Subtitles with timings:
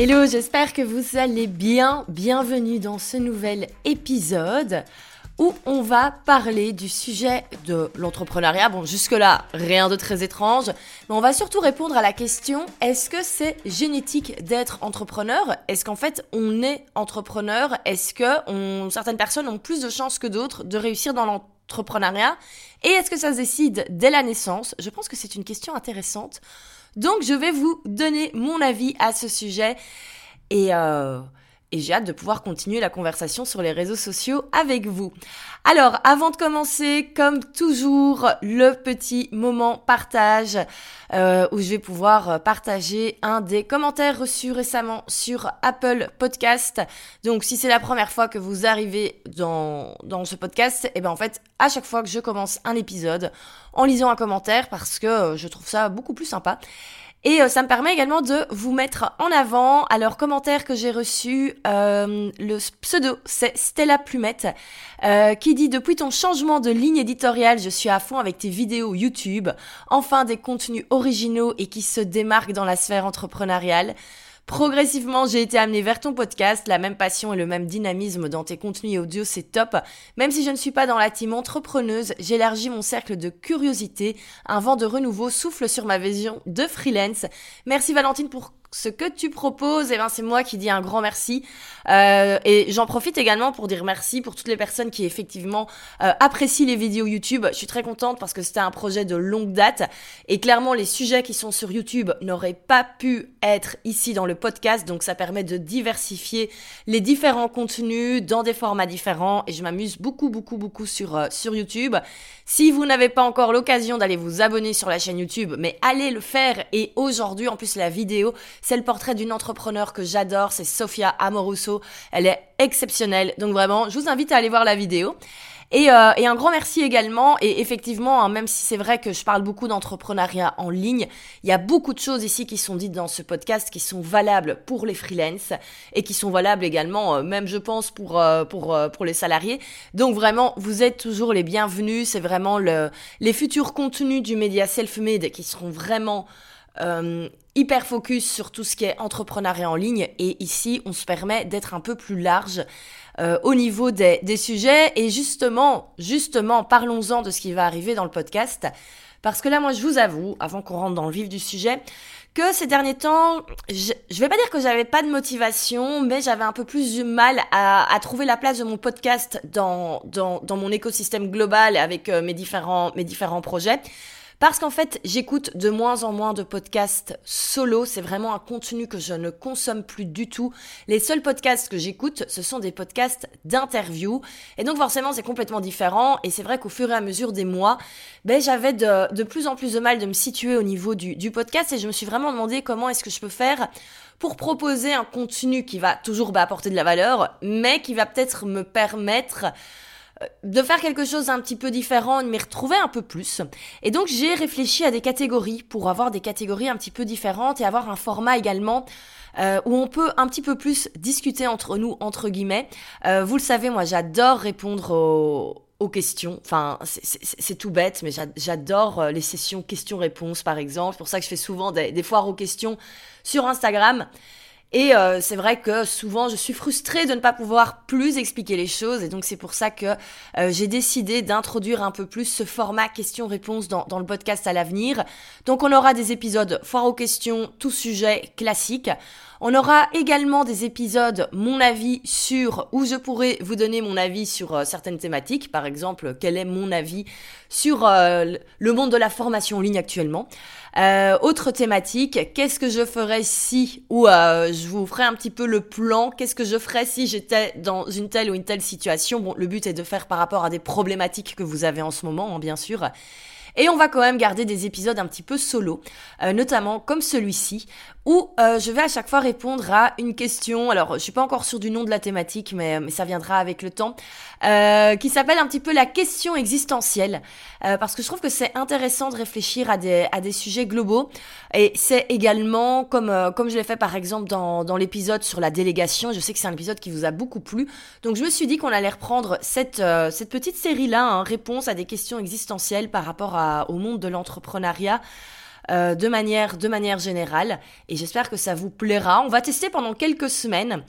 [0.00, 2.04] Hello, j'espère que vous allez bien.
[2.06, 4.84] Bienvenue dans ce nouvel épisode
[5.38, 8.68] où on va parler du sujet de l'entrepreneuriat.
[8.68, 13.10] Bon, jusque-là, rien de très étrange, mais on va surtout répondre à la question, est-ce
[13.10, 15.56] que c'est génétique d'être entrepreneur?
[15.66, 17.76] Est-ce qu'en fait, on est entrepreneur?
[17.84, 22.36] Est-ce que certaines personnes ont plus de chances que d'autres de réussir dans l'entrepreneuriat?
[22.84, 24.76] Et est-ce que ça se décide dès la naissance?
[24.78, 26.40] Je pense que c'est une question intéressante.
[26.96, 29.76] Donc je vais vous donner mon avis à ce sujet.
[30.50, 31.20] Et, euh,
[31.70, 35.12] et j'ai hâte de pouvoir continuer la conversation sur les réseaux sociaux avec vous.
[35.64, 40.58] Alors, avant de commencer, comme toujours, le petit moment partage
[41.12, 46.80] euh, où je vais pouvoir partager un des commentaires reçus récemment sur Apple Podcast.
[47.24, 51.00] Donc, si c'est la première fois que vous arrivez dans, dans ce podcast, et eh
[51.00, 53.30] ben en fait, à chaque fois que je commence un épisode,
[53.72, 56.58] en lisant un commentaire parce que je trouve ça beaucoup plus sympa.
[57.24, 59.84] Et euh, ça me permet également de vous mettre en avant.
[59.86, 64.46] Alors, commentaire que j'ai reçu, euh, le pseudo, c'est Stella Plumette,
[65.02, 68.50] euh, qui dit Depuis ton changement de ligne éditoriale, je suis à fond avec tes
[68.50, 69.48] vidéos YouTube.
[69.88, 73.94] Enfin, des contenus originaux et qui se démarquent dans la sphère entrepreneuriale.
[74.48, 78.44] Progressivement, j'ai été amenée vers ton podcast, la même passion et le même dynamisme dans
[78.44, 79.76] tes contenus audio, c'est top.
[80.16, 84.16] Même si je ne suis pas dans la team entrepreneuse, j'élargis mon cercle de curiosité,
[84.46, 87.26] un vent de renouveau souffle sur ma vision de freelance.
[87.66, 91.00] Merci Valentine pour ce que tu proposes, eh ben c'est moi qui dis un grand
[91.00, 91.44] merci.
[91.88, 95.66] Euh, et j'en profite également pour dire merci pour toutes les personnes qui effectivement
[96.02, 97.46] euh, apprécient les vidéos YouTube.
[97.50, 99.88] Je suis très contente parce que c'était un projet de longue date
[100.26, 104.34] et clairement les sujets qui sont sur YouTube n'auraient pas pu être ici dans le
[104.34, 104.86] podcast.
[104.86, 106.50] Donc ça permet de diversifier
[106.86, 111.28] les différents contenus dans des formats différents et je m'amuse beaucoup beaucoup beaucoup sur euh,
[111.30, 111.96] sur YouTube.
[112.44, 116.10] Si vous n'avez pas encore l'occasion d'aller vous abonner sur la chaîne YouTube, mais allez
[116.10, 120.52] le faire et aujourd'hui en plus la vidéo c'est le portrait d'une entrepreneur que j'adore,
[120.52, 121.80] c'est Sofia Amoruso.
[122.12, 123.34] Elle est exceptionnelle.
[123.38, 125.16] Donc vraiment, je vous invite à aller voir la vidéo.
[125.70, 127.36] Et, euh, et un grand merci également.
[127.42, 131.08] Et effectivement, hein, même si c'est vrai que je parle beaucoup d'entrepreneuriat en ligne,
[131.42, 134.00] il y a beaucoup de choses ici qui sont dites dans ce podcast qui sont
[134.00, 135.52] valables pour les freelances
[135.92, 139.60] et qui sont valables également, euh, même je pense pour euh, pour pour les salariés.
[139.92, 142.08] Donc vraiment, vous êtes toujours les bienvenus.
[142.08, 142.90] C'est vraiment le
[143.20, 146.26] les futurs contenus du média self-made qui seront vraiment
[146.80, 150.08] euh, hyper focus sur tout ce qui est entrepreneuriat en ligne.
[150.18, 152.64] Et ici on se permet d'être un peu plus large
[153.18, 154.92] euh, au niveau des, sujets.
[154.96, 158.66] Et justement, justement, parlons-en de ce qui va arriver dans le podcast.
[159.22, 161.82] Parce que là moi je vous avoue, avant qu'on rentre dans le vif du sujet,
[162.34, 166.22] que ces derniers temps, je, je vais pas dire que j'avais pas de motivation, mais
[166.22, 170.02] j'avais un peu plus du mal à, à, trouver la place de mon podcast dans,
[170.04, 173.80] dans, dans mon écosystème global avec euh, mes différents, mes différents projets.
[174.38, 177.84] Parce qu'en fait, j'écoute de moins en moins de podcasts solo.
[177.84, 180.52] C'est vraiment un contenu que je ne consomme plus du tout.
[180.86, 184.20] Les seuls podcasts que j'écoute, ce sont des podcasts d'interview.
[184.56, 186.20] Et donc forcément, c'est complètement différent.
[186.22, 187.78] Et c'est vrai qu'au fur et à mesure des mois,
[188.24, 191.72] ben, j'avais de, plus en plus de mal de me situer au niveau du, podcast.
[191.72, 193.66] Et je me suis vraiment demandé comment est-ce que je peux faire
[194.20, 198.06] pour proposer un contenu qui va toujours bah, apporter de la valeur, mais qui va
[198.06, 199.46] peut-être me permettre
[200.42, 203.42] de faire quelque chose d'un petit peu différent, de m'y retrouver un peu plus.
[203.82, 207.60] Et donc j'ai réfléchi à des catégories pour avoir des catégories un petit peu différentes
[207.60, 208.84] et avoir un format également
[209.38, 212.68] euh, où on peut un petit peu plus discuter entre nous, entre guillemets.
[213.04, 214.90] Euh, vous le savez, moi j'adore répondre
[215.78, 216.40] aux, questions.
[216.44, 220.94] Enfin, c'est tout bête, mais j'adore les sessions questions-réponses, par exemple.
[220.94, 222.76] C'est pour ça que je fais souvent des foires aux questions
[223.22, 224.08] sur Instagram.
[224.72, 228.54] Et euh, c'est vrai que souvent je suis frustrée de ne pas pouvoir plus expliquer
[228.54, 229.86] les choses et donc c'est pour ça que
[230.36, 234.52] euh, j'ai décidé d'introduire un peu plus ce format questions-réponses dans, dans, le podcast à
[234.52, 235.04] l'avenir.
[235.46, 238.90] Donc on aura des épisodes foire aux questions, tout sujet classique.
[239.40, 244.26] On aura également des épisodes mon avis sur où je pourrais vous donner mon avis
[244.26, 245.52] sur euh, certaines thématiques.
[245.52, 247.04] Par exemple, quel est mon avis
[247.48, 250.28] sur le monde de la formation en ligne actuellement.
[250.76, 255.30] Euh, autre thématique, qu'est-ce que je ferais si, ou euh, je vous ferai un petit
[255.30, 258.60] peu le plan, qu'est-ce que je ferais si j'étais dans une telle ou une telle
[258.60, 259.18] situation?
[259.18, 261.90] Bon, le but est de faire par rapport à des problématiques que vous avez en
[261.90, 262.90] ce moment, hein, bien sûr.
[263.56, 265.80] Et on va quand même garder des épisodes un petit peu solo,
[266.22, 267.66] euh, notamment comme celui-ci,
[268.08, 270.70] où euh, je vais à chaque fois répondre à une question.
[270.70, 273.36] Alors, je suis pas encore sûre du nom de la thématique, mais, mais ça viendra
[273.36, 273.96] avec le temps,
[274.44, 277.20] euh, qui s'appelle un petit peu la question existentielle,
[277.60, 281.10] parce que je trouve que c'est intéressant de réfléchir à des, à des sujets globaux.
[281.52, 285.50] Et c'est également, comme, comme je l'ai fait par exemple dans, dans l'épisode sur la
[285.50, 287.68] délégation, je sais que c'est un épisode qui vous a beaucoup plu,
[288.02, 289.82] donc je me suis dit qu'on allait reprendre cette,
[290.12, 294.08] cette petite série-là, hein, réponse à des questions existentielles par rapport à au monde de
[294.08, 295.02] l'entrepreneuriat.
[295.70, 299.22] Euh, de manière de manière générale et j'espère que ça vous plaira.
[299.22, 300.82] On va tester pendant quelques semaines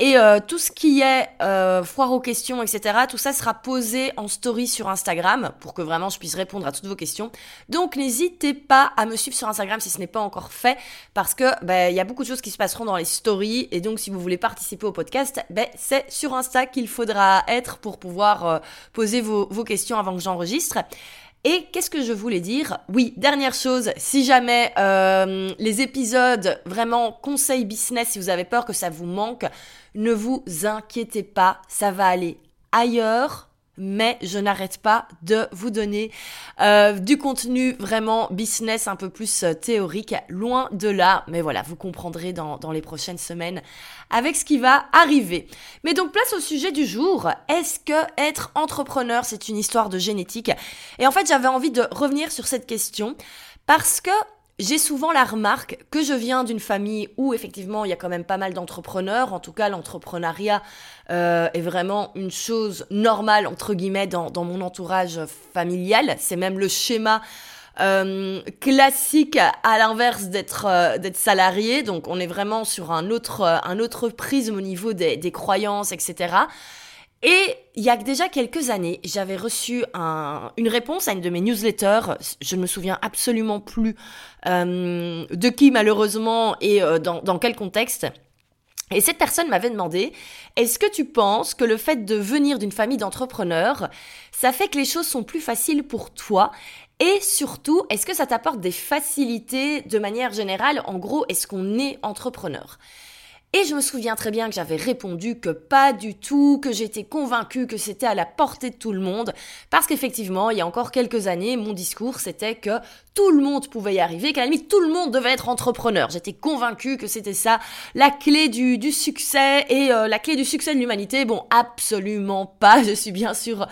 [0.00, 4.12] et euh, tout ce qui est euh, foire aux questions, etc., tout ça sera posé
[4.16, 7.30] en story sur Instagram pour que vraiment je puisse répondre à toutes vos questions.
[7.68, 10.78] Donc n'hésitez pas à me suivre sur Instagram si ce n'est pas encore fait
[11.12, 13.68] parce que ben, il y a beaucoup de choses qui se passeront dans les stories
[13.72, 17.76] et donc si vous voulez participer au podcast, ben, c'est sur Insta qu'il faudra être
[17.76, 18.58] pour pouvoir euh,
[18.94, 20.78] poser vos, vos questions avant que j'enregistre.
[21.44, 22.78] Et qu'est-ce que je voulais dire?
[22.92, 28.66] Oui, dernière chose, si jamais euh, les épisodes vraiment conseils business, si vous avez peur
[28.66, 29.46] que ça vous manque,
[29.94, 32.36] ne vous inquiétez pas, ça va aller
[32.72, 33.49] ailleurs
[33.80, 36.12] mais je n'arrête pas de vous donner
[36.60, 41.62] euh, du contenu vraiment business un peu plus euh, théorique, loin de là, mais voilà,
[41.62, 43.62] vous comprendrez dans, dans les prochaines semaines
[44.10, 45.48] avec ce qui va arriver.
[45.82, 49.98] Mais donc place au sujet du jour, est-ce que être entrepreneur c'est une histoire de
[49.98, 50.50] génétique?
[50.98, 53.16] Et en fait j'avais envie de revenir sur cette question
[53.66, 54.10] parce que
[54.60, 58.08] j'ai souvent la remarque que je viens d'une famille où effectivement il y a quand
[58.08, 59.32] même pas mal d'entrepreneurs.
[59.32, 60.62] En tout cas, l'entrepreneuriat
[61.10, 65.20] euh, est vraiment une chose normale entre guillemets dans, mon entourage
[65.54, 66.14] familial.
[66.18, 67.22] C'est même le schéma
[67.80, 71.82] euh, classique à l'inverse d'être euh, d'être salarié.
[71.82, 76.34] Donc on est vraiment sur un autre un autre prisme au niveau des croyances, etc.
[77.22, 81.28] Et il y a déjà quelques années, j'avais reçu un, une réponse à une de
[81.28, 82.14] mes newsletters.
[82.40, 83.94] Je ne me souviens absolument plus
[84.46, 88.06] euh, de qui malheureusement et euh, dans quel contexte.
[88.92, 90.12] Et cette personne m'avait demandé,
[90.56, 93.88] est-ce que tu penses que le fait de venir d'une famille d'entrepreneurs,
[94.32, 96.50] ça fait que les choses sont plus faciles pour toi?
[96.98, 100.82] Et surtout, est-ce que ça t'apporte des facilités de manière générale?
[100.86, 102.78] En gros, est-ce qu'on est entrepreneur?
[103.52, 107.02] Et je me souviens très bien que j'avais répondu que pas du tout, que j'étais
[107.02, 109.32] convaincue que c'était à la portée de tout le monde,
[109.70, 112.78] parce qu'effectivement, il y a encore quelques années, mon discours c'était que
[113.14, 116.10] tout le monde pouvait y arriver, qu'à la limite tout le monde devait être entrepreneur.
[116.10, 117.58] J'étais convaincue que c'était ça
[117.94, 121.24] la clé du, du succès et euh, la clé du succès de l'humanité.
[121.24, 122.82] Bon, absolument pas.
[122.84, 123.66] Je suis bien sûr,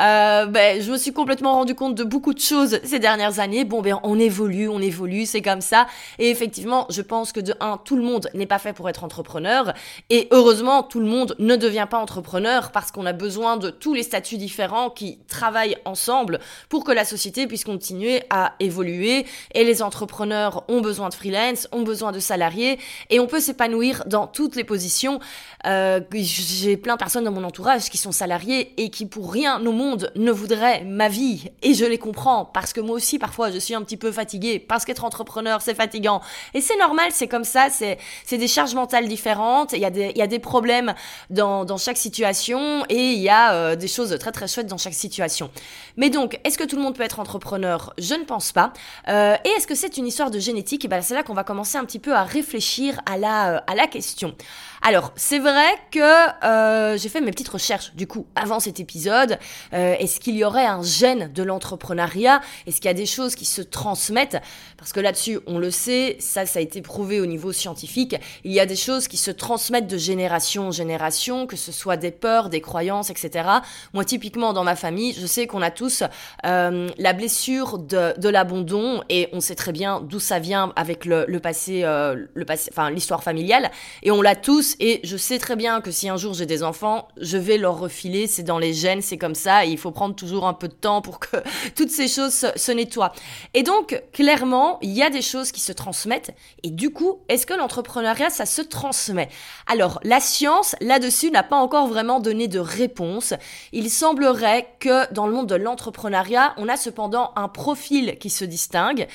[0.00, 3.64] euh, ben, je me suis complètement rendu compte de beaucoup de choses ces dernières années.
[3.64, 5.86] Bon, ben on évolue, on évolue, c'est comme ça.
[6.18, 9.04] Et effectivement, je pense que de un, tout le monde n'est pas fait pour être
[9.04, 9.72] entrepreneur.
[10.08, 13.94] Et heureusement, tout le monde ne devient pas entrepreneur parce qu'on a besoin de tous
[13.94, 16.38] les statuts différents qui travaillent ensemble
[16.68, 19.26] pour que la société puisse continuer à évoluer.
[19.54, 22.78] Et les entrepreneurs ont besoin de freelance, ont besoin de salariés
[23.10, 25.20] et on peut s'épanouir dans toutes les positions.
[25.66, 29.64] Euh, J'ai plein de personnes dans mon entourage qui sont salariés et qui pour rien
[29.64, 31.50] au monde ne voudraient ma vie.
[31.62, 34.58] Et je les comprends parce que moi aussi parfois je suis un petit peu fatiguée
[34.58, 36.20] parce qu'être entrepreneur c'est fatigant.
[36.54, 37.98] Et c'est normal, c'est comme ça, c'est
[38.38, 40.94] des charges mentales différentes, il y a des, il y a des problèmes
[41.30, 44.78] dans, dans chaque situation et il y a euh, des choses très très chouettes dans
[44.78, 45.50] chaque situation.
[45.96, 47.92] Mais donc, est-ce que tout le monde peut être entrepreneur?
[47.98, 48.72] Je ne pense pas.
[49.08, 50.84] Euh, et est-ce que c'est une histoire de génétique?
[50.84, 53.60] Et ben c'est là qu'on va commencer un petit peu à réfléchir à la, euh,
[53.66, 54.34] à la question.
[54.82, 56.00] Alors, c'est vrai que
[56.42, 59.38] euh, j'ai fait mes petites recherches, du coup, avant cet épisode.
[59.74, 62.40] Euh, Est-ce qu'il y aurait un gène de l'entrepreneuriat?
[62.66, 64.38] Est-ce qu'il y a des choses qui se transmettent?
[64.78, 68.16] Parce que là-dessus, on le sait, ça, ça a été prouvé au niveau scientifique.
[68.42, 71.98] Il y a des choses qui se transmettent de génération en génération, que ce soit
[71.98, 73.48] des peurs, des croyances, etc.
[73.92, 76.04] Moi, typiquement, dans ma famille, je sais qu'on a tous
[76.46, 81.04] euh, la blessure de, de l'abandon et on sait très bien d'où ça vient avec
[81.04, 83.70] le, le passé, euh, le passé, enfin l'histoire familiale.
[84.02, 86.62] Et on l'a tous et je sais très bien que si un jour j'ai des
[86.62, 89.90] enfants, je vais leur refiler, c'est dans les gènes, c'est comme ça, et il faut
[89.90, 91.36] prendre toujours un peu de temps pour que
[91.74, 93.12] toutes ces choses se, nettoient.
[93.54, 97.46] Et donc, clairement, il y a des choses qui se transmettent, et du coup, est-ce
[97.46, 99.28] que l'entrepreneuriat, ça se transmet?
[99.66, 103.34] Alors, la science, là-dessus, n'a pas encore vraiment donné de réponse.
[103.72, 108.44] Il semblerait que dans le monde de l'entrepreneuriat, on a cependant un profil qui se
[108.44, 109.06] distingue.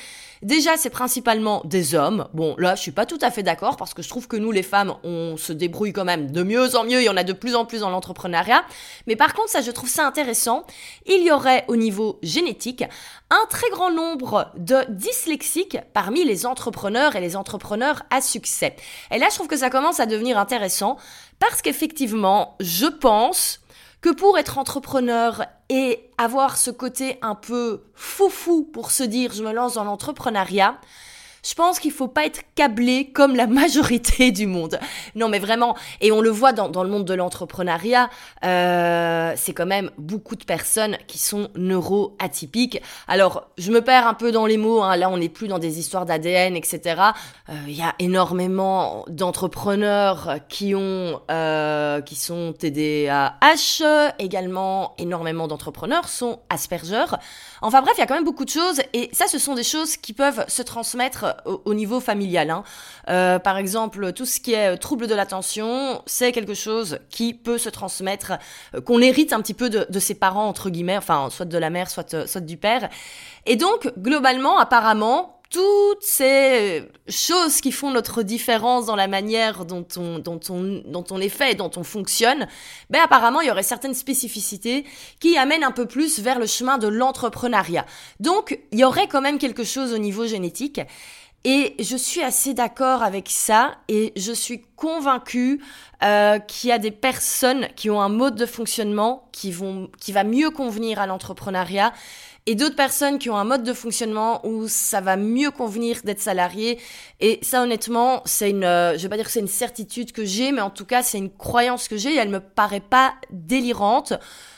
[0.42, 2.28] Déjà, c'est principalement des hommes.
[2.34, 4.52] Bon, là, je suis pas tout à fait d'accord parce que je trouve que nous,
[4.52, 7.00] les femmes, on se débrouille quand même de mieux en mieux.
[7.00, 8.64] Il y en a de plus en plus dans l'entrepreneuriat.
[9.06, 10.64] Mais par contre, ça, je trouve ça intéressant.
[11.06, 12.84] Il y aurait au niveau génétique
[13.30, 18.76] un très grand nombre de dyslexiques parmi les entrepreneurs et les entrepreneurs à succès.
[19.10, 20.96] Et là, je trouve que ça commence à devenir intéressant
[21.38, 23.60] parce qu'effectivement, je pense
[24.06, 29.42] que pour être entrepreneur et avoir ce côté un peu foufou pour se dire je
[29.42, 30.78] me lance dans l'entrepreneuriat,
[31.46, 34.78] je pense qu'il faut pas être câblé comme la majorité du monde.
[35.14, 38.10] Non, mais vraiment, et on le voit dans, dans le monde de l'entrepreneuriat,
[38.44, 42.82] euh, c'est quand même beaucoup de personnes qui sont neuroatypiques.
[43.06, 45.58] Alors, je me perds un peu dans les mots, hein, là on n'est plus dans
[45.58, 47.00] des histoires d'ADN, etc.
[47.48, 56.08] Euh, il y a énormément d'entrepreneurs qui ont, euh, qui sont TDAH, également énormément d'entrepreneurs
[56.08, 57.04] sont Asperger.
[57.62, 59.64] Enfin bref, il y a quand même beaucoup de choses et ça, ce sont des
[59.64, 62.50] choses qui peuvent se transmettre au, niveau familial.
[62.50, 62.64] Hein.
[63.08, 67.34] Euh, par exemple, tout ce qui est euh, trouble de l'attention, c'est quelque chose qui
[67.34, 68.32] peut se transmettre,
[68.74, 71.58] euh, qu'on hérite un petit peu de, de, ses parents entre guillemets, enfin soit de
[71.58, 72.88] la mère, soit soit du père.
[73.46, 79.86] Et donc globalement, apparemment, toutes ces choses qui font notre différence dans la manière dont
[79.96, 82.48] on, dont on, dont on est fait dont on fonctionne,
[82.90, 84.84] ben apparemment il y aurait certaines spécificités
[85.20, 87.86] qui amènent un peu plus vers le chemin de l'entrepreneuriat.
[88.18, 90.80] Donc il y aurait quand même quelque chose au niveau génétique.
[91.44, 95.62] Et je suis assez d'accord avec ça et je suis convaincue
[96.02, 100.10] euh, qu'il y a des personnes qui ont un mode de fonctionnement qui, vont, qui
[100.10, 101.92] va mieux convenir à l'entrepreneuriat
[102.46, 106.20] et d'autres personnes qui ont un mode de fonctionnement où ça va mieux convenir d'être
[106.20, 106.80] salarié.
[107.20, 110.24] Et ça, honnêtement, c'est une, euh, je vais pas dire que c'est une certitude que
[110.24, 113.14] j'ai, mais en tout cas, c'est une croyance que j'ai et elle me paraît pas
[113.30, 114.12] délirante.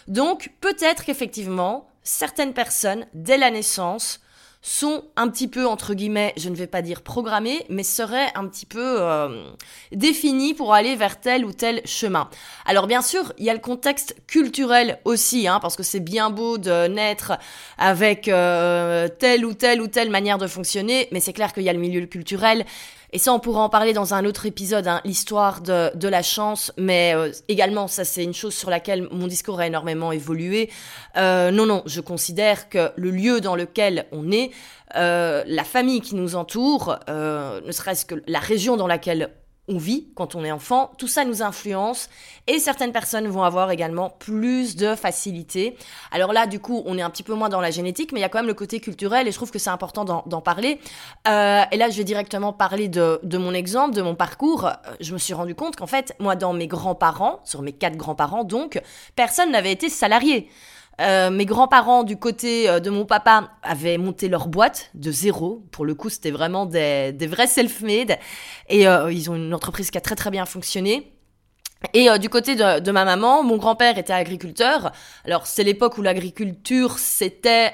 [0.06, 4.20] Donc, peut-être qu'effectivement, certaines personnes, dès la naissance,
[4.68, 8.46] sont un petit peu, entre guillemets, je ne vais pas dire programmés, mais seraient un
[8.46, 9.50] petit peu euh,
[9.92, 12.28] définis pour aller vers tel ou tel chemin.
[12.66, 16.28] Alors bien sûr, il y a le contexte culturel aussi, hein, parce que c'est bien
[16.28, 17.32] beau de naître
[17.78, 21.70] avec euh, telle ou telle ou telle manière de fonctionner, mais c'est clair qu'il y
[21.70, 22.66] a le milieu culturel,
[23.12, 26.22] et ça, on pourra en parler dans un autre épisode, hein, l'histoire de, de, la
[26.22, 30.70] chance, mais euh, également, ça c'est une chose sur laquelle mon discours a énormément évolué.
[31.16, 34.50] Euh, non, non, je considère que le lieu dans lequel on est,
[34.96, 39.30] euh, la famille qui nous entoure, euh, ne serait-ce que la région dans laquelle
[39.68, 42.08] on vit quand on est enfant, tout ça nous influence
[42.46, 45.76] et certaines personnes vont avoir également plus de facilité.
[46.10, 48.22] Alors là, du coup, on est un petit peu moins dans la génétique, mais il
[48.22, 50.80] y a quand même le côté culturel et je trouve que c'est important d'en parler.
[51.26, 54.66] Euh, et là, je vais directement parler de, de, mon exemple, de mon parcours.
[54.66, 57.96] Euh, je me suis rendu compte qu'en fait, moi, dans mes grands-parents, sur mes quatre
[57.96, 58.80] grands-parents donc,
[59.14, 60.48] personne n'avait été salarié.
[61.00, 65.64] Euh, mes grands-parents du côté euh, de mon papa avaient monté leur boîte de zéro.
[65.71, 68.19] Pour le coup, c'était vraiment des, des vrais self-made.
[68.69, 71.12] Et euh, ils ont une entreprise qui a très très bien fonctionné.
[71.95, 74.90] Et du côté de, de, ma maman, mon grand-père était agriculteur.
[75.25, 77.73] Alors c'est l'époque où l'agriculture, c'était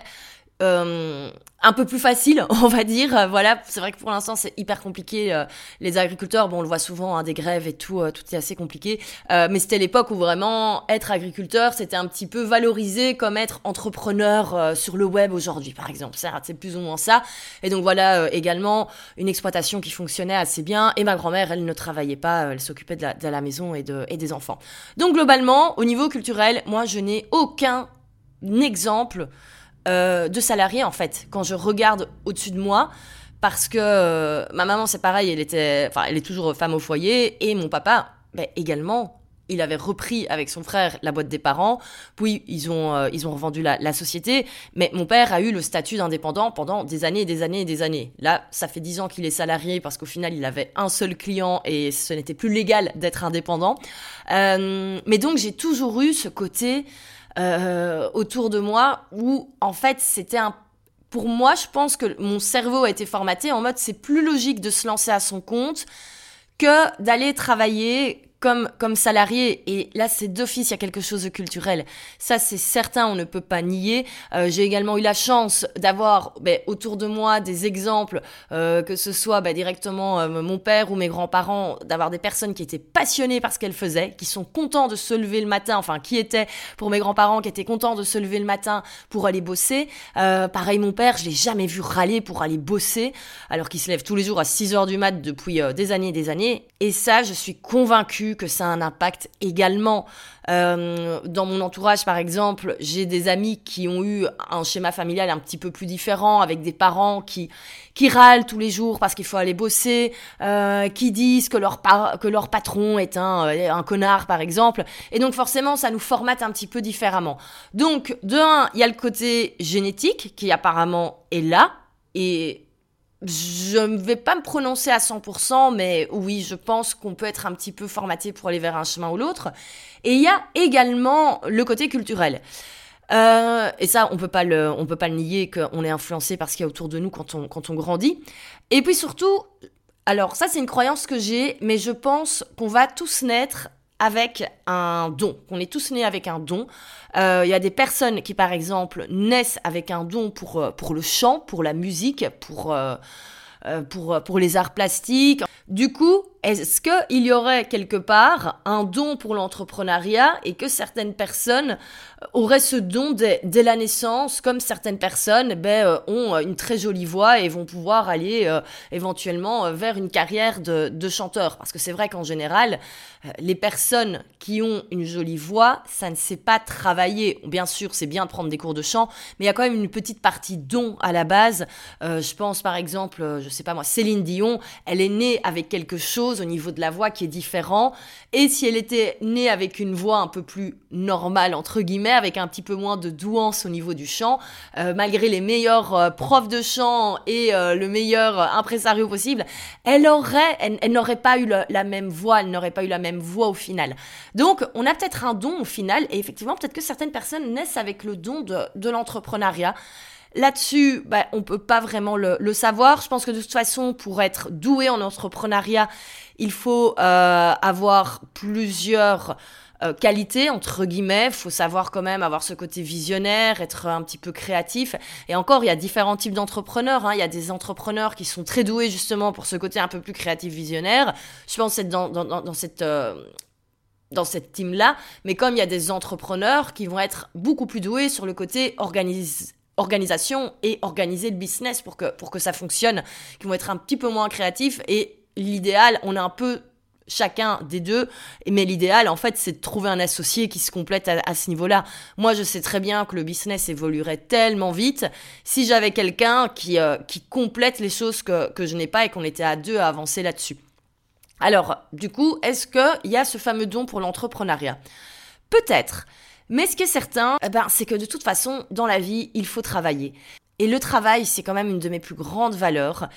[1.64, 3.16] un peu plus facile, on va dire.
[3.16, 5.32] Euh, voilà, c'est vrai que pour l'instant c'est hyper compliqué.
[5.32, 5.44] Euh,
[5.80, 8.36] les agriculteurs, bon, on le voit souvent, hein, des grèves et tout, euh, tout est
[8.36, 9.00] assez compliqué.
[9.30, 14.76] mais c'était l'époque où vraiment être agriculteur, c'était un petit peu valorisé comme être entrepreneur
[14.76, 16.16] sur le web aujourd'hui, par exemple.
[16.16, 17.22] C'est plus ou moins ça.
[17.62, 20.92] Et donc voilà, également une exploitation qui fonctionnait assez bien.
[20.96, 24.04] Et ma grand-mère, elle ne travaillait pas, elle s'occupait de de la maison et, de,
[24.08, 24.58] et des enfants.
[24.96, 27.88] Donc globalement, au niveau culturel, moi je n'ai aucun
[28.60, 29.28] exemple
[29.86, 31.26] euh, de salariés en fait.
[31.30, 32.90] Quand je regarde au-dessus de moi,
[33.42, 36.78] parce que euh, ma maman c'est pareil, elle était, enfin elle est toujours femme au
[36.78, 39.20] foyer et mon papa ben, également.
[39.50, 41.78] Il avait repris avec son frère la boîte des parents,
[42.16, 45.52] puis ils ont, euh, ils ont revendu la, la, société, mais mon père a eu
[45.52, 48.14] le statut d'indépendant pendant des années et des années et des années.
[48.20, 51.14] Là, ça fait dix ans qu'il est salarié parce qu'au final, il avait un seul
[51.14, 53.74] client et ce n'était plus légal d'être indépendant.
[54.30, 56.86] mais donc, j'ai toujours eu ce côté,
[57.38, 60.54] euh, autour de moi où en fait c'était un
[61.10, 64.60] pour moi, je pense que mon cerveau a été formaté en mode c'est plus logique
[64.60, 65.86] de se lancer à son compte
[66.58, 69.62] que d'aller travailler comme, comme salarié.
[69.66, 71.86] Et là, c'est d'office, il y a quelque chose de culturel.
[72.18, 74.04] Ça, c'est certain, on ne peut pas nier.
[74.34, 78.20] Euh, j'ai également eu la chance d'avoir ben, autour de moi des exemples,
[78.52, 82.52] euh, que ce soit ben, directement euh, mon père ou mes grands-parents, d'avoir des personnes
[82.52, 85.78] qui étaient passionnées par ce qu'elles faisaient, qui sont contents de se lever le matin,
[85.78, 86.46] enfin, qui étaient,
[86.76, 89.88] pour mes grands-parents, qui étaient contents de se lever le matin pour aller bosser.
[90.14, 93.14] pareil, mon père, je l'ai jamais vu râler pour aller bosser,
[93.48, 96.08] alors qu'il se lève tous les jours à 6 heures du mat depuis des années
[96.08, 96.68] et des années.
[96.80, 100.06] Et ça, je suis convaincue que ça a un impact également.
[100.50, 105.30] Euh, dans mon entourage, par exemple, j'ai des amis qui ont eu un schéma familial
[105.30, 107.48] un petit peu plus différent, avec des parents qui
[107.94, 111.80] qui râlent tous les jours parce qu'il faut aller bosser, euh, qui disent que leur
[112.20, 114.84] que leur patron est un euh, un connard, par exemple.
[115.12, 117.38] Et donc forcément, ça nous formate un petit peu différemment.
[117.72, 121.72] Donc de un, il y a le côté génétique qui apparemment est là
[122.14, 122.64] et
[123.26, 127.46] je ne vais pas me prononcer à 100%, mais oui, je pense qu'on peut être
[127.46, 129.50] un petit peu formaté pour aller vers un chemin ou l'autre.
[130.04, 132.40] Et il y a également le côté culturel.
[133.12, 136.56] Euh, et ça, on peut pas peut pas le nier qu'on est influencé par ce
[136.56, 138.22] qu'il y a autour de nous quand on, quand on grandit.
[138.70, 139.42] Et puis surtout,
[140.06, 144.50] alors ça c'est une croyance que j'ai, mais je pense qu'on va tous naître avec
[144.66, 146.66] un don, qu'on est tous nés avec un don.
[147.16, 150.70] Euh, il y a des personnes qui, par exemple, naissent avec un don pour, euh,
[150.70, 152.76] pour le chant, pour la musique, pour,
[153.88, 155.42] pour, pour les arts plastiques.
[155.68, 161.14] Du coup, est-ce qu'il y aurait quelque part un don pour l'entrepreneuriat et que certaines
[161.14, 161.78] personnes
[162.32, 167.04] auraient ce don dès, la naissance, comme certaines personnes ben, euh, ont une très jolie
[167.04, 168.60] voix et vont pouvoir aller euh,
[168.92, 171.56] éventuellement euh, vers une carrière de, chanteur?
[171.58, 172.78] Parce que c'est vrai qu'en général,
[173.38, 177.40] les personnes qui ont une jolie voix, ça ne sait pas travailler.
[177.46, 179.08] Bien sûr, c'est bien de prendre des cours de chant,
[179.38, 181.66] mais il y a quand même une petite partie don à la base.
[182.00, 185.96] je pense par exemple, je sais pas moi, Céline Dion, elle est née avec quelque
[185.96, 187.92] chose au niveau de la voix qui est différent.
[188.32, 192.36] Et si elle était née avec une voix un peu plus normale, entre guillemets, avec
[192.36, 194.38] un petit peu moins de douance au niveau du chant,
[194.78, 199.44] euh, malgré les meilleurs euh, profs de chant et euh, le meilleur impresario possible,
[199.84, 203.18] elle aurait, elle, n'aurait pas eu la même voix, elle n'aurait pas eu la même
[203.18, 203.96] voix au final.
[204.34, 207.76] Donc, on a peut-être un don au final, et effectivement, peut-être que certaines personnes naissent
[207.76, 209.74] avec le don de, de l'entrepreneuriat.
[210.34, 213.00] Là-dessus, bah, on peut pas vraiment le, le, savoir.
[213.00, 215.88] Je pense que de toute façon, pour être doué en entrepreneuriat,
[216.38, 219.36] il faut euh, avoir plusieurs
[219.82, 221.26] euh, qualités, entre guillemets.
[221.26, 224.96] Il faut savoir quand même avoir ce côté visionnaire, être un petit peu créatif.
[225.28, 227.06] Et encore, il y a différents types d'entrepreneurs.
[227.06, 227.14] Hein.
[227.14, 230.00] Il y a des entrepreneurs qui sont très doués justement pour ce côté un peu
[230.00, 231.14] plus créatif, visionnaire.
[231.46, 232.82] Je pense être dans, dans, dans cette...
[232.82, 233.24] Euh,
[234.10, 237.80] dans cette team-là, mais comme il y a des entrepreneurs qui vont être beaucoup plus
[237.80, 242.52] doués sur le côté organise organisation et organiser le business pour que, pour que ça
[242.52, 243.02] fonctionne,
[243.38, 244.80] qui vont être un petit peu moins créatifs.
[244.88, 246.60] Et l'idéal, on a un peu
[247.06, 248.08] chacun des deux,
[248.50, 251.84] mais l'idéal, en fait, c'est de trouver un associé qui se complète à, ce niveau-là.
[252.16, 255.06] Moi, je sais très bien que le business évoluerait tellement vite
[255.44, 259.10] si j'avais quelqu'un qui, euh, qui complète les choses que, que je n'ai pas et
[259.10, 260.56] qu'on était à deux à avancer là-dessus.
[261.40, 264.78] Alors, du coup, est-ce qu'il y a ce fameux don pour l'entrepreneuriat?
[265.50, 266.06] Peut-être.
[266.48, 269.30] Mais ce qui est certain, eh ben, c'est que de toute façon, dans la vie,
[269.34, 270.12] il faut travailler.
[270.58, 273.08] Et le travail, c'est quand même une de mes plus grandes valeurs.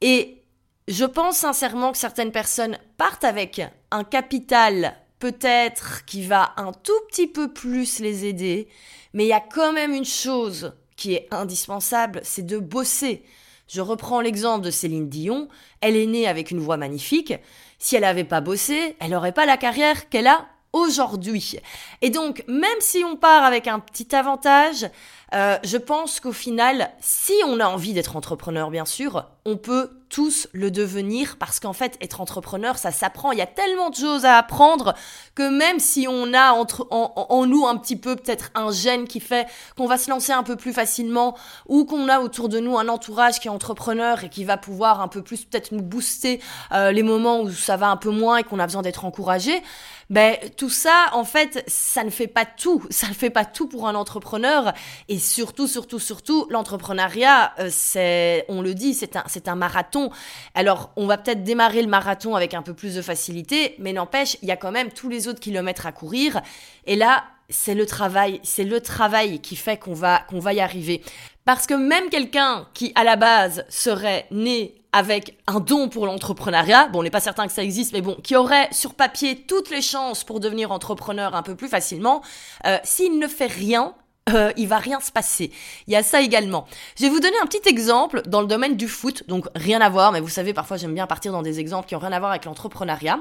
[0.00, 0.42] Et
[0.88, 6.92] je pense sincèrement que certaines personnes partent avec un capital peut-être qui va un tout
[7.08, 8.68] petit peu plus les aider,
[9.14, 13.24] mais il y a quand même une chose qui est indispensable, c'est de bosser.
[13.66, 15.48] Je reprends l'exemple de Céline Dion,
[15.80, 17.32] elle est née avec une voix magnifique,
[17.78, 21.58] si elle n'avait pas bossé, elle n'aurait pas la carrière qu'elle a aujourd'hui.
[22.02, 24.86] Et donc, même si on part avec un petit avantage,
[25.32, 29.90] euh, je pense qu'au final, si on a envie d'être entrepreneur, bien sûr, on peut
[30.08, 33.32] tous le devenir parce qu'en fait, être entrepreneur, ça s'apprend.
[33.32, 34.94] Il y a tellement de choses à apprendre
[35.34, 39.18] que même si on a entre, en, nous un petit peu peut-être un gène qui
[39.18, 42.78] fait qu'on va se lancer un peu plus facilement ou qu'on a autour de nous
[42.78, 46.40] un entourage qui est entrepreneur et qui va pouvoir un peu plus peut-être nous booster
[46.70, 49.62] euh, les moments où ça va un peu moins et qu'on a besoin d'être encouragé,
[50.10, 52.82] ben tout ça, en fait, ça ne fait pas tout.
[52.90, 54.72] Ça ne fait pas tout pour un entrepreneur.
[55.08, 60.10] Et surtout, surtout, surtout, l'entrepreneuriat, euh, c'est, on le dit, c'est un, c'est un marathon.
[60.54, 64.36] Alors, on va peut-être démarrer le marathon avec un peu plus de facilité, mais n'empêche,
[64.42, 66.40] il y a quand même tous les autres kilomètres à courir.
[66.86, 70.60] Et là, c'est le travail, c'est le travail qui fait qu'on va, qu'on va y
[70.60, 71.02] arriver.
[71.44, 76.86] Parce que même quelqu'un qui, à la base, serait né avec un don pour l'entrepreneuriat,
[76.86, 79.68] bon, on n'est pas certain que ça existe, mais bon, qui aurait sur papier toutes
[79.68, 82.22] les chances pour devenir entrepreneur un peu plus facilement,
[82.64, 83.94] euh, s'il ne fait rien,
[84.30, 85.50] euh, il va rien se passer.
[85.88, 86.66] Il y a ça également.
[86.96, 89.88] Je vais vous donner un petit exemple dans le domaine du foot, donc rien à
[89.88, 92.20] voir, mais vous savez, parfois j'aime bien partir dans des exemples qui ont rien à
[92.20, 93.18] voir avec l'entrepreneuriat.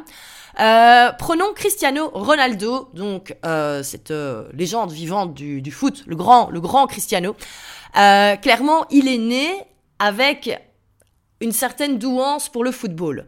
[0.59, 6.51] Euh, prenons Cristiano Ronaldo, donc euh, cette euh, légende vivante du, du, foot, le grand,
[6.51, 7.35] le grand Cristiano.
[7.97, 9.49] Euh, clairement, il est né
[9.97, 10.61] avec
[11.43, 13.25] une certaine douance pour le football.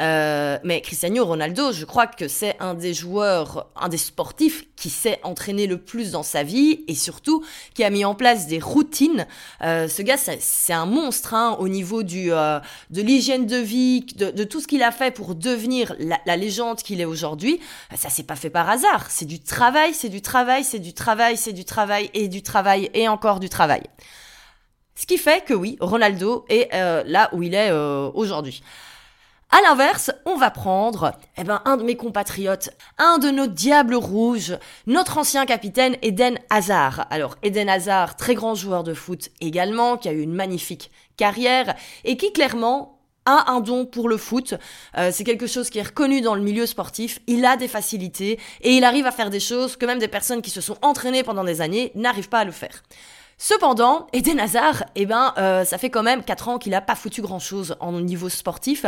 [0.00, 4.88] Euh, mais Cristiano Ronaldo, je crois que c'est un des joueurs, un des sportifs qui
[4.88, 7.44] s'est entraîné le plus dans sa vie et surtout
[7.74, 9.26] qui a mis en place des routines.
[9.62, 14.06] Euh, ce gars, c'est un monstre hein, au niveau du, euh, de l'hygiène de vie,
[14.16, 17.60] de, tout ce qu'il a fait pour devenir la, la légende qu'il est aujourd'hui.
[17.94, 19.10] Ça s'est pas fait par hasard.
[19.10, 22.90] C'est du travail, c'est du travail, c'est du travail, c'est du travail et du travail
[22.94, 23.82] et encore du travail.
[25.00, 28.62] Ce qui fait que oui, Ronaldo est euh, là où il est euh, aujourd'hui.
[29.50, 33.94] À l'inverse, on va prendre eh ben, un de mes compatriotes, un de nos diables
[33.94, 37.06] rouges, notre ancien capitaine Eden Hazard.
[37.08, 41.74] Alors Eden Hazard, très grand joueur de foot également, qui a eu une magnifique carrière
[42.04, 44.52] et qui clairement a un don pour le foot,
[44.98, 48.38] euh, c'est quelque chose qui est reconnu dans le milieu sportif, il a des facilités
[48.60, 51.22] et il arrive à faire des choses que même des personnes qui se sont entraînées
[51.22, 52.82] pendant des années n'arrivent pas à le faire.
[53.42, 56.94] Cependant, Eden Hazard, eh ben, euh, ça fait quand même 4 ans qu'il a pas
[56.94, 58.84] foutu grand-chose en niveau sportif.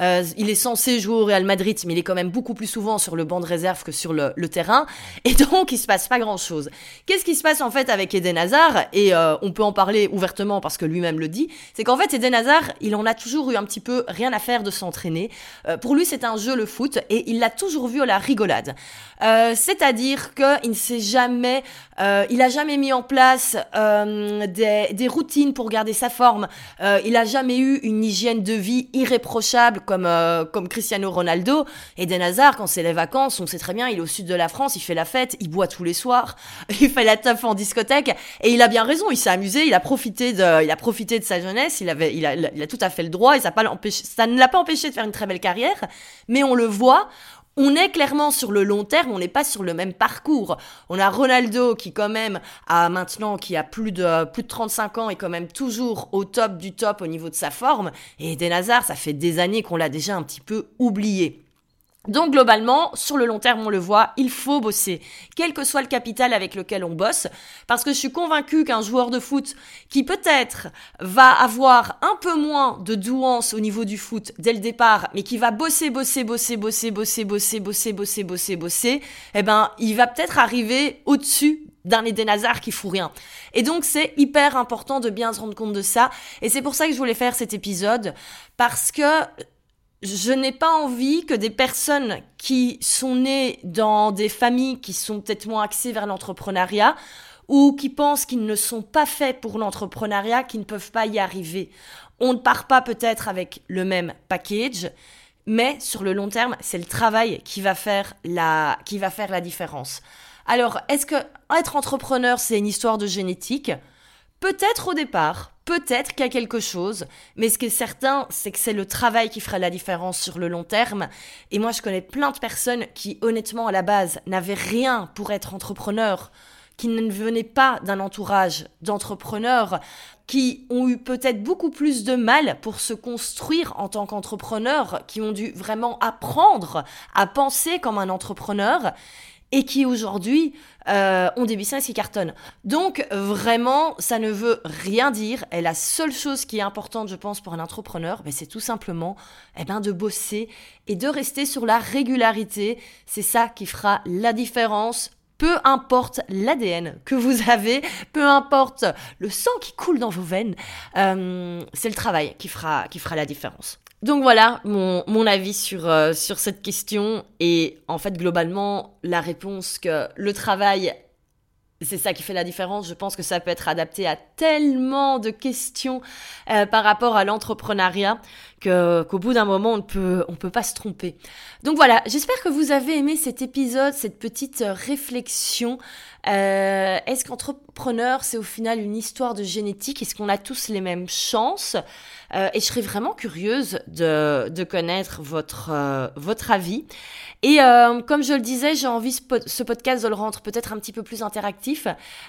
[0.00, 2.68] Euh, il est censé jouer au Real Madrid, mais il est quand même beaucoup plus
[2.68, 4.86] souvent sur le banc de réserve que sur le, terrain.
[5.24, 6.70] Et donc, il se passe pas grand-chose.
[7.06, 8.84] Qu'est-ce qui se passe en fait avec Eden Hazard?
[8.92, 11.48] Et euh, on peut en parler ouvertement parce que lui-même le dit.
[11.74, 14.38] C'est qu'en fait, Eden Hazard, il en a toujours eu un petit peu rien à
[14.38, 15.28] faire de s'entraîner.
[15.80, 18.76] pour lui, c'est un jeu le foot et il l'a toujours vu à la rigolade.
[19.20, 21.64] C'est-à-dire qu'il ne s'est jamais,
[21.98, 23.56] il a jamais mis en place
[23.87, 23.87] euh,
[24.46, 26.48] des, routines pour garder sa forme.
[26.80, 31.64] Euh, il a jamais eu une hygiène de vie irréprochable comme, euh, comme Cristiano Ronaldo.
[31.96, 34.26] Et Eden Hazard, quand c'est les vacances, on sait très bien, il est au sud
[34.26, 36.36] de la France, il fait la fête, il boit tous les soirs,
[36.80, 38.14] il fait la teuf en discothèque.
[38.42, 41.18] Et il a bien raison, il s'est amusé, il a profité de, il a profité
[41.18, 43.40] de sa jeunesse, il, avait, il, a, il a tout à fait le droit et
[43.40, 45.76] ça, pas ça ne l'a pas empêché de faire une très belle carrière.
[46.28, 47.08] Mais on le voit,
[47.58, 50.56] on est clairement sur le long terme, on n'est pas sur le même parcours.
[50.88, 54.98] On a Ronaldo qui quand même a maintenant qui a plus de plus de 35
[54.98, 57.90] ans et quand même toujours au top du top au niveau de sa forme
[58.20, 61.47] et Eden Hazard, ça fait des années qu'on l'a déjà un petit peu oublié.
[62.08, 65.00] Donc globalement, sur le long terme, on le voit, il faut bosser,
[65.36, 67.26] quel que soit le capital avec lequel on bosse,
[67.66, 69.54] parce que je suis convaincue qu'un joueur de foot
[69.90, 70.68] qui peut-être
[71.00, 75.22] va avoir un peu moins de douance au niveau du foot dès le départ, mais
[75.22, 79.02] qui va bosser, bosser, bosser, bosser, bosser, bosser, bosser, bosser, bosser, bosser,
[79.34, 83.12] eh ben, il va peut-être arriver au-dessus d'un Eden Hazard qui fout rien.
[83.52, 86.74] Et donc c'est hyper important de bien se rendre compte de ça, et c'est pour
[86.74, 88.14] ça que je voulais faire cet épisode,
[88.56, 89.02] parce que
[90.02, 95.20] je n'ai pas envie que des personnes qui sont nées dans des familles qui sont
[95.20, 96.94] peut-être moins axées vers l'entrepreneuriat
[97.48, 101.18] ou qui pensent qu'ils ne sont pas faits pour l'entrepreneuriat, qui ne peuvent pas y
[101.18, 101.70] arriver.
[102.20, 104.90] On ne part pas peut-être avec le même package,
[105.46, 109.30] mais sur le long terme, c'est le travail qui va faire la, qui va faire
[109.30, 110.02] la différence.
[110.46, 111.16] Alors, est-ce que
[111.58, 113.72] être entrepreneur, c'est une histoire de génétique?
[114.40, 117.04] Peut-être au départ, Peut-être qu'il y a quelque chose,
[117.36, 120.38] mais ce qui est certain, c'est que c'est le travail qui fera la différence sur
[120.38, 121.08] le long terme.
[121.50, 125.30] Et moi, je connais plein de personnes qui, honnêtement, à la base, n'avaient rien pour
[125.30, 126.32] être entrepreneurs,
[126.78, 129.80] qui ne venaient pas d'un entourage d'entrepreneurs,
[130.26, 135.20] qui ont eu peut-être beaucoup plus de mal pour se construire en tant qu'entrepreneurs, qui
[135.20, 136.82] ont dû vraiment apprendre
[137.14, 138.94] à penser comme un entrepreneur
[139.52, 140.52] et qui aujourd'hui
[140.88, 142.34] euh, ont des business qui cartonnent.
[142.64, 145.44] Donc vraiment, ça ne veut rien dire.
[145.52, 148.60] Et la seule chose qui est importante, je pense, pour un entrepreneur, ben, c'est tout
[148.60, 149.16] simplement
[149.58, 150.48] eh ben, de bosser
[150.86, 152.78] et de rester sur la régularité.
[153.06, 157.82] C'est ça qui fera la différence peu importe l'ADN que vous avez,
[158.12, 158.84] peu importe
[159.20, 160.56] le sang qui coule dans vos veines,
[160.96, 163.78] euh, c'est le travail qui fera, qui fera la différence.
[164.02, 169.20] Donc voilà mon, mon avis sur, euh, sur cette question et en fait globalement la
[169.20, 170.94] réponse que le travail
[171.80, 172.88] c'est ça qui fait la différence.
[172.88, 176.00] Je pense que ça peut être adapté à tellement de questions
[176.50, 178.20] euh, par rapport à l'entrepreneuriat
[178.60, 181.16] que qu'au bout d'un moment on ne peut on peut pas se tromper.
[181.62, 185.78] Donc voilà, j'espère que vous avez aimé cet épisode, cette petite réflexion.
[186.26, 190.02] Euh, est-ce qu'entrepreneur c'est au final une histoire de génétique?
[190.02, 191.76] Est-ce qu'on a tous les mêmes chances?
[192.34, 196.84] Euh, Et je serais vraiment curieuse de de connaître votre euh, votre avis.
[197.42, 200.72] Et euh, comme je le disais, j'ai envie ce, ce, podcast de le rendre peut-être
[200.72, 201.86] un petit peu plus interactif.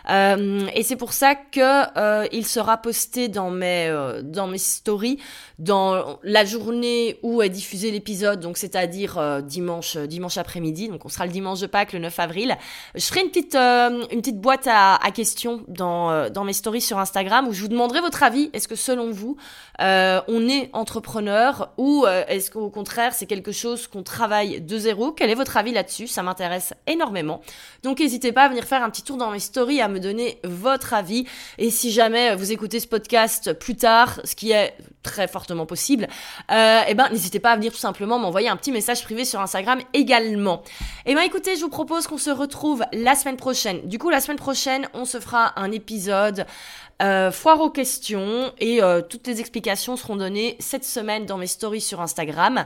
[0.09, 4.59] Euh, et c'est pour ça que euh, il sera posté dans mes euh, dans mes
[4.59, 5.17] stories
[5.57, 10.89] dans la journée où est diffusé l'épisode, donc c'est-à-dire euh, dimanche dimanche après-midi.
[10.89, 12.57] Donc on sera le dimanche de Pâques, le 9 avril.
[12.95, 16.97] Je ferai une petite une petite boîte à, à questions dans dans mes stories sur
[16.99, 18.49] Instagram où je vous demanderai votre avis.
[18.53, 19.37] Est-ce que selon vous
[19.79, 25.11] on est entrepreneur ou est-ce qu'au contraire c'est quelque chose qu'on travaille de zéro?
[25.11, 26.07] Quel est votre avis là-dessus?
[26.07, 27.41] Ça m'intéresse énormément.
[27.83, 30.39] Donc n'hésitez pas à venir faire un petit tour dans mes stories, à me donner
[30.43, 31.25] votre avis.
[31.57, 34.73] Et si jamais vous écoutez ce podcast plus tard, ce qui est
[35.03, 36.07] très fortement possible,
[36.51, 39.39] euh, eh ben n'hésitez pas à venir tout simplement m'envoyer un petit message privé sur
[39.39, 40.63] Instagram également.
[41.05, 43.87] Eh ben écoutez, je vous propose qu'on se retrouve la semaine prochaine.
[43.87, 46.45] Du coup, la semaine prochaine, on se fera un épisode
[47.01, 51.47] euh, foire aux questions et euh, toutes les explications seront données cette semaine dans mes
[51.47, 52.65] stories sur Instagram.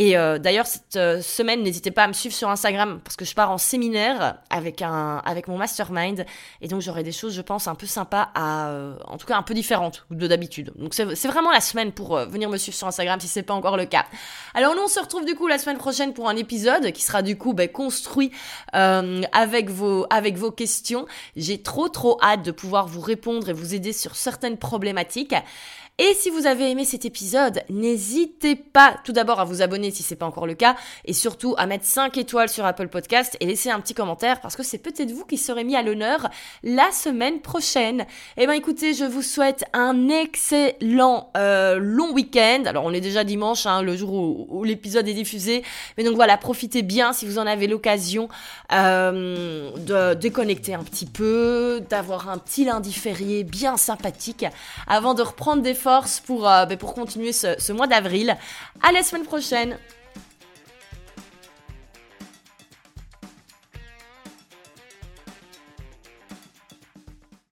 [0.00, 3.26] Et euh, d'ailleurs, cette euh, semaine, n'hésitez pas à me suivre sur Instagram parce que
[3.26, 6.24] je pars en séminaire avec, un, avec mon mastermind.
[6.62, 8.70] Et donc, j'aurai des choses, je pense, un peu sympas à.
[8.70, 10.72] Euh, en tout cas, un peu différentes de d'habitude.
[10.76, 13.76] Donc, c'est vraiment la semaine pour venir me suivre sur Instagram si c'est pas encore
[13.76, 14.06] le cas.
[14.54, 17.20] Alors, nous, on se retrouve du coup la semaine prochaine pour un épisode qui sera
[17.20, 18.32] du coup ben, construit
[18.72, 21.04] avec, vos, avec vos questions.
[21.36, 25.34] J'ai trop, trop hâte de pouvoir vous répondre et vous aider sur certaines problématiques.
[26.02, 30.02] Et si vous avez aimé cet épisode, n'hésitez pas tout d'abord à vous abonner si
[30.02, 33.44] c'est pas encore le cas et surtout à mettre 5 étoiles sur Apple Podcast et
[33.44, 36.30] laisser un petit commentaire parce que c'est peut-être vous qui serez mis à l'honneur
[36.62, 38.06] la semaine prochaine.
[38.38, 42.62] Eh ben écoutez, je vous souhaite un excellent euh, long week-end.
[42.64, 45.62] Alors on est déjà dimanche, hein, le jour où, l'épisode est diffusé,
[45.98, 48.30] mais donc voilà, profitez bien si vous en avez l'occasion
[48.72, 54.46] euh, de déconnecter un petit peu, d'avoir un petit lundi férié bien sympathique
[54.86, 55.89] avant de reprendre des forces
[56.26, 58.36] pour, euh, ben, pour continuer ce, ce mois d'avril.
[58.82, 59.76] À la semaine prochaine